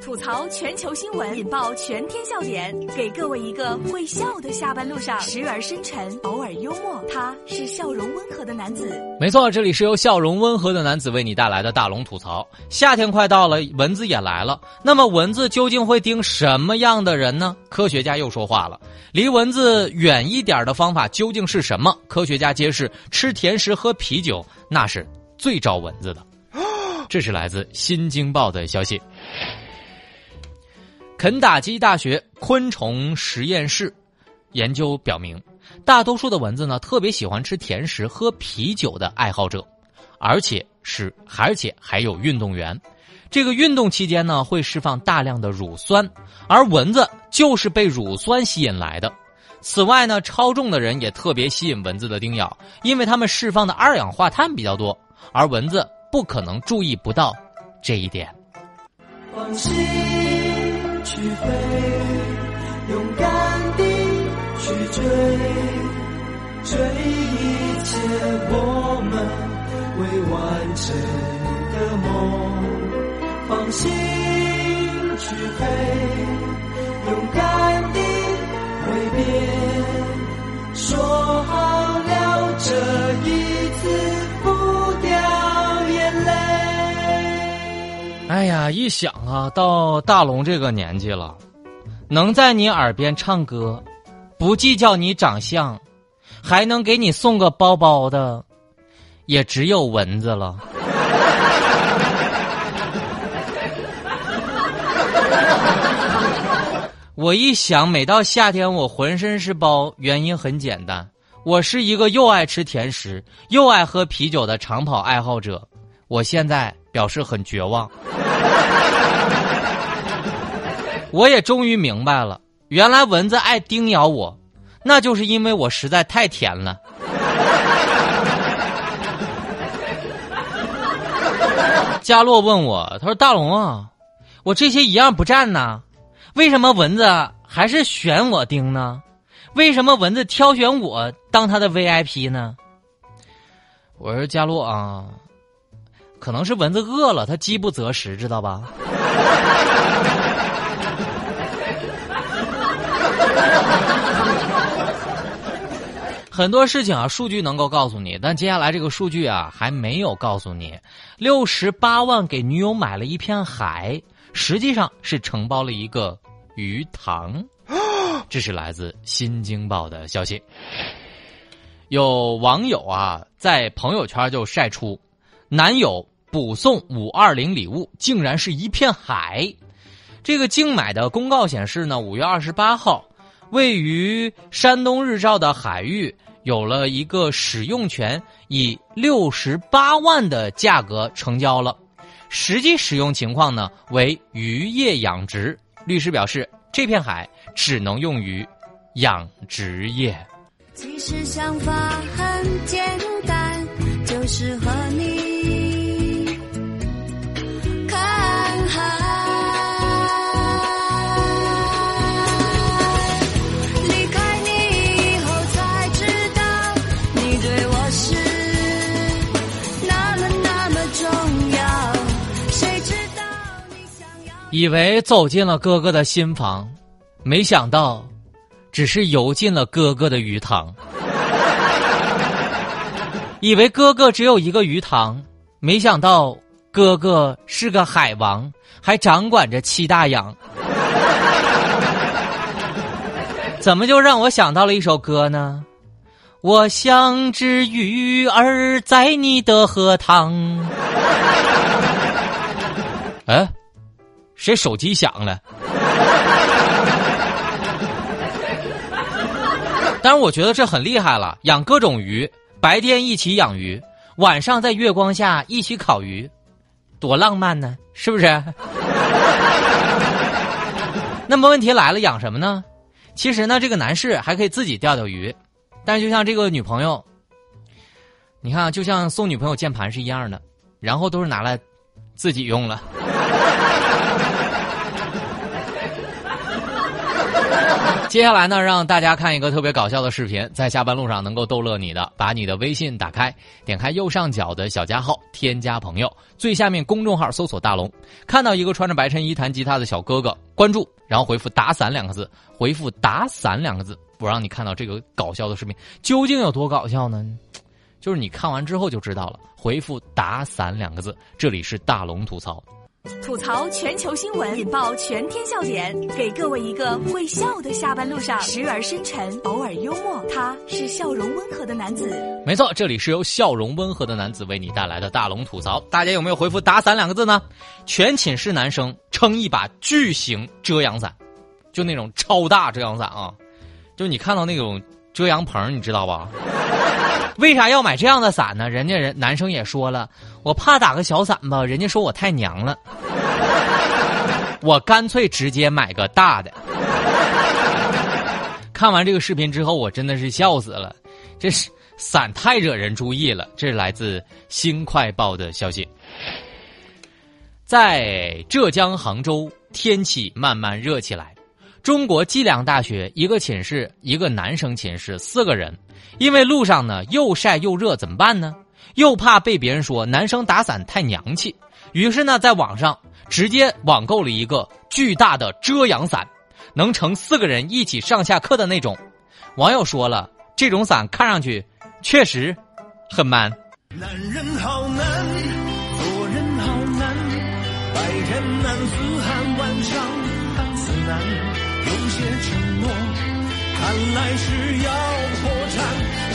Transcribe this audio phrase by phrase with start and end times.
[0.00, 7.02] 吐槽全球新闻，引爆全天笑点，给各位一个会笑的下班路上，时而深沉，偶尔幽默。
[7.12, 8.98] 他是笑容温和的男子。
[9.20, 12.46] 没错，这里是由笑容温和的男子为你带来的大龙吐槽。
[12.70, 14.58] 夏天快到了，蚊子也来了。
[14.82, 17.54] 那么蚊子究竟会叮什么样的人呢？
[17.68, 18.80] 科学家又说话了。
[19.12, 21.94] 离蚊子远一点的方法究竟是什么？
[22.08, 25.06] 科学家揭示：吃甜食、喝啤酒，那是
[25.36, 26.24] 最招蚊子的。
[27.08, 29.00] 这是来自《新京报》的消息。
[31.24, 33.90] 肯塔基大学昆虫实验室
[34.52, 35.42] 研究表明，
[35.82, 39.66] 大多数的蚊子呢特别喜欢吃甜食、喝啤酒的爱好者，
[40.18, 42.78] 而且是而且还有运动员。
[43.30, 46.06] 这个运动期间呢会释放大量的乳酸，
[46.46, 49.10] 而蚊子就是被乳酸吸引来的。
[49.62, 54.94] 此外呢，超重的人也特别吸引蚊子的叮咬，因为他们释放的二氧化碳比较多，
[55.32, 57.34] 而蚊子不可能注意不到
[57.82, 58.28] 这一点。
[61.24, 61.46] 去飞，
[62.90, 63.26] 勇敢
[63.78, 63.82] 地
[64.58, 65.02] 去追，
[66.64, 67.88] 追一切
[68.50, 68.54] 我
[69.10, 69.10] 们
[69.96, 70.36] 未完
[70.76, 70.84] 成
[71.72, 72.06] 的梦。
[73.48, 73.90] 放心
[75.16, 75.64] 去飞，
[77.08, 77.42] 勇敢
[77.94, 77.96] 地
[78.84, 79.24] 挥别，
[80.74, 80.92] 说
[88.26, 91.36] 哎呀，一想啊，到大龙这个年纪了，
[92.08, 93.84] 能在你耳边唱歌，
[94.38, 95.78] 不计较你长相，
[96.42, 98.42] 还能给你送个包包的，
[99.26, 100.56] 也只有蚊子了。
[107.14, 111.08] 我一想，每到夏天我浑身是包，原因很简单，
[111.44, 115.68] 我是一个又爱吃甜食又爱喝啤酒的长跑爱好者。
[116.14, 117.90] 我现在表示很绝望。
[121.10, 124.38] 我也终于明白了，原来蚊子爱叮咬我，
[124.84, 126.78] 那就是因为我实在太甜了。
[132.00, 133.90] 佳洛问我，他说：“大龙啊，
[134.44, 135.82] 我这些一样不占呢，
[136.36, 139.02] 为什么蚊子还是选我叮呢？
[139.54, 142.54] 为什么蚊子挑选我当他的 VIP 呢？”
[143.98, 145.06] 我说：“佳洛啊。”
[146.24, 148.62] 可能是蚊子饿了，它饥不择食，知道吧？
[156.30, 160.74] 很多事情啊，数据能够告诉你，但接下来这个数据啊，还没有告诉你。
[161.18, 164.00] 六十八万给女友买了一片海，
[164.32, 166.18] 实际上是承包了一个
[166.56, 167.44] 鱼塘。
[168.30, 170.42] 这是来自《新京报》的消息。
[171.88, 174.98] 有网友啊，在朋友圈就晒出
[175.50, 176.02] 男友。
[176.34, 179.54] 补送五二零礼物，竟然是一片海。
[180.24, 183.04] 这个竞买的公告显示呢，五月二十八号，
[183.50, 186.12] 位于山东日照的海域
[186.42, 191.76] 有了一个使用权，以六十八万的价格成交了。
[192.28, 195.56] 实际使用情况呢为渔业养殖。
[195.86, 198.44] 律师表示，这片海只能用于
[198.94, 200.18] 养殖业。
[200.74, 201.72] 其实想法
[202.16, 202.84] 很简
[203.24, 203.64] 单，
[204.04, 204.68] 就是和
[204.98, 205.33] 你。
[224.54, 226.72] 以为走进了哥哥的新房，
[227.24, 228.06] 没想到，
[228.70, 230.72] 只是游进了哥哥的鱼塘。
[233.42, 235.20] 以为哥哥只有一个鱼塘，
[235.58, 236.38] 没想到
[236.70, 238.48] 哥哥是个海王，
[238.80, 240.32] 还掌管着七大洋。
[243.58, 245.64] 怎么就让我想到了一首歌呢？
[246.42, 250.32] 我像只鱼儿在你的荷塘。
[253.26, 253.48] 哎。
[254.44, 255.40] 谁手机响了？
[260.02, 262.30] 但是我觉得这很厉害了，养各种鱼，
[262.60, 263.80] 白天一起养鱼，
[264.16, 266.30] 晚上在月光下一起烤鱼，
[267.00, 268.26] 多浪漫呢，是不是？
[271.26, 272.62] 那么问题来了，养什么呢？
[273.14, 275.34] 其实呢，这个男士还可以自己钓钓鱼，
[275.86, 277.02] 但是就像这个女朋友，
[278.42, 280.38] 你看，就像送女朋友键盘是一样的，
[280.80, 281.58] 然后都是拿来
[282.14, 282.82] 自己用了。
[288.14, 293.34] 接下来呢，让大家看一个特别搞笑的视频，在下班路上能够逗乐你的，把你的微信打开，
[293.64, 296.08] 点开右上角的小加号，添加朋友，
[296.38, 297.92] 最下面公众号搜索大龙，
[298.24, 307.26] 看到一个穿着白衬衣弹吉他的小哥哥，关注，然后回复“打伞”两个字，回复“打伞”两个字，我让你看到这个搞笑的视频究竟有多搞笑呢？
[308.00, 309.40] 就是你看完之后就知道了。
[309.56, 312.62] 回复“打伞”两个字，这里是大龙吐槽。
[313.22, 320.24] 吐槽全球新闻，引爆全天笑点，给各位一个会笑的下班路上，时而深沉，偶尔幽默。
[320.32, 322.10] 他是笑容温和的男子。
[322.46, 325.78] 没错，这里是由笑容温和的男子为你带来的大龙吐槽。
[325.90, 327.42] 大家有没有回复“打伞”两个字呢？
[327.84, 331.14] 全寝室男生撑一把巨型遮阳伞，
[331.74, 333.30] 就那种超大遮阳伞啊！
[333.98, 334.80] 就你看到那种
[335.12, 336.26] 遮阳棚，你知道吧？
[337.38, 338.70] 为啥要买这样的伞呢？
[338.70, 340.08] 人家人男生也说了，
[340.42, 342.76] 我怕打个小伞吧，人家说我太娘了，
[344.62, 346.52] 我干脆直接买个大的。
[348.72, 350.94] 看完这个视频之后，我真的是笑死了，
[351.38, 353.48] 这是伞太惹人注意了。
[353.56, 355.88] 这是来自《新快报》的消息，
[357.64, 361.33] 在浙江杭州，天气慢慢热起来。
[361.84, 365.78] 中国计量大学一个寝室，一个男生寝室，四个人。
[366.16, 368.54] 因为路上呢又晒又热，怎么办呢？
[368.94, 371.54] 又怕被别人说男生打伞太娘气，
[371.92, 372.98] 于是呢在网上
[373.28, 376.26] 直接网购了一个巨大的遮阳伞，
[376.72, 378.96] 能盛四个人一起上下课的那种。
[379.56, 381.62] 网友说了，这种伞看上去
[382.00, 382.56] 确实
[383.10, 383.52] 很 man。
[383.90, 385.26] 男人好难，
[385.98, 387.14] 做人好难，
[387.92, 390.02] 白天难似寒，晚上
[390.76, 391.20] 似难，
[391.86, 392.88] 有些承诺
[393.78, 394.46] 看来是
[394.78, 394.90] 要
[395.40, 395.76] 破产。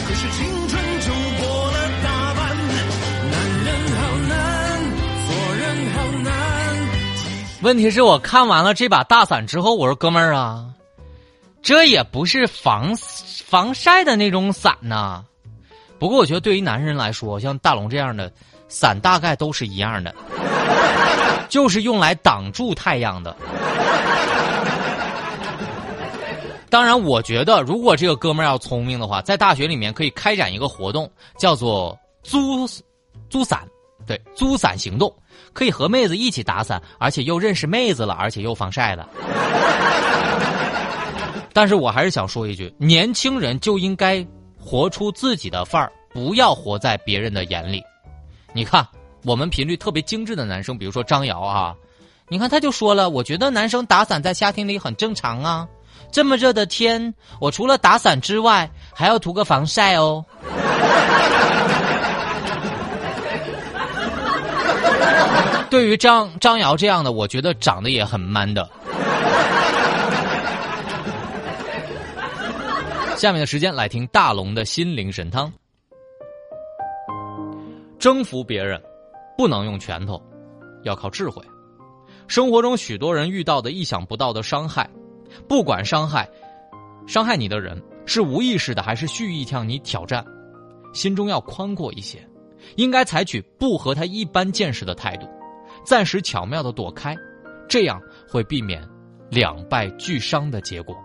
[0.08, 0.38] 可是青
[0.68, 1.08] 春就
[1.42, 2.42] 过了大半，
[3.32, 3.36] 男
[3.66, 4.38] 人好难，
[5.28, 5.64] 做人
[5.94, 6.30] 好难。
[7.62, 10.66] 问题是我看完了这把大伞之后，我说哥们儿啊，
[11.62, 12.96] 这也不是防
[13.46, 15.24] 防晒的那种伞呐。
[16.00, 18.32] 不过我觉得对于男人来说，像大龙这样的
[18.70, 20.16] 伞大概都是一样的，
[21.50, 23.36] 就是用来挡住太阳的。
[26.70, 32.68] 当然，我觉得如果这个哥们儿要聪明的话，在大学里面可以开展一个活动，叫做租
[33.30, 33.68] 租伞，
[34.06, 35.12] 对，租伞行动，
[35.52, 39.10] 可以和妹子一起打伞，而且又认识妹子了，而且又防晒了。
[41.52, 44.26] 但是我还是想说一句，年轻人就应该
[44.60, 47.84] 活出自己的范儿，不要活在别人的眼里。
[48.54, 48.88] 你看，
[49.24, 51.76] 我们频率特别精致的男生，比如说张瑶啊，
[52.28, 55.68] 你看他就说了，我觉得男生打伞在夏天里很正常啊。
[56.12, 60.26] 这么热的天，我除了打伞之外，还要涂个防晒哦。
[65.70, 68.68] 对于张张瑶这样的，我觉得长得也很 man 的。
[73.16, 75.52] 下面的时间来听大龙的心灵神汤。
[78.00, 78.82] 征服别人，
[79.38, 80.20] 不能用拳头，
[80.84, 81.44] 要靠智慧。
[82.28, 84.90] 生活中许多人遇到的意想不到的伤害。
[85.48, 86.30] 不管伤害，
[87.08, 90.26] 伤害你的人是无意识的还是蓄意向你挑战，
[90.94, 92.20] 心中要宽阔一些，
[92.76, 95.28] 应该采取不和他一般见识的态度，
[95.84, 97.16] 暂时巧妙的躲开，
[97.68, 98.88] 这样会避免
[99.30, 100.96] 两败俱伤的结果。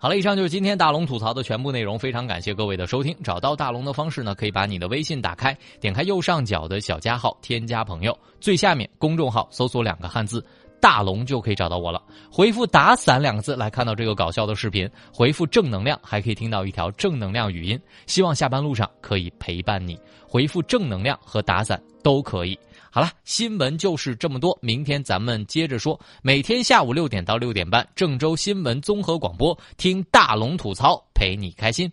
[0.00, 3.16] 好了，以上就是今天大龙吐槽的全部内容，非常感谢各位的收听。
[3.24, 10.40] 找到大龙的方式呢，可以把你的微信打开，点开右上角的小加号，添加朋友，最下面公众号搜索两个汉字。
[10.80, 12.02] 大龙就可以找到我了。
[12.30, 14.88] 回复“打伞”两个字来看到这个搞笑的视频。
[15.12, 17.80] 回复“正能量”还可以听到一条正能量语音。
[18.06, 19.98] 希望下班路上可以陪伴你。
[20.26, 22.58] 回复“正能量”和“打伞”都可以。
[22.90, 24.56] 好了，新闻就是这么多。
[24.62, 25.98] 明天咱们接着说。
[26.22, 31.90] 每天下午六点到六点半，郑州新闻综合广播，听大龙吐槽，陪你开心。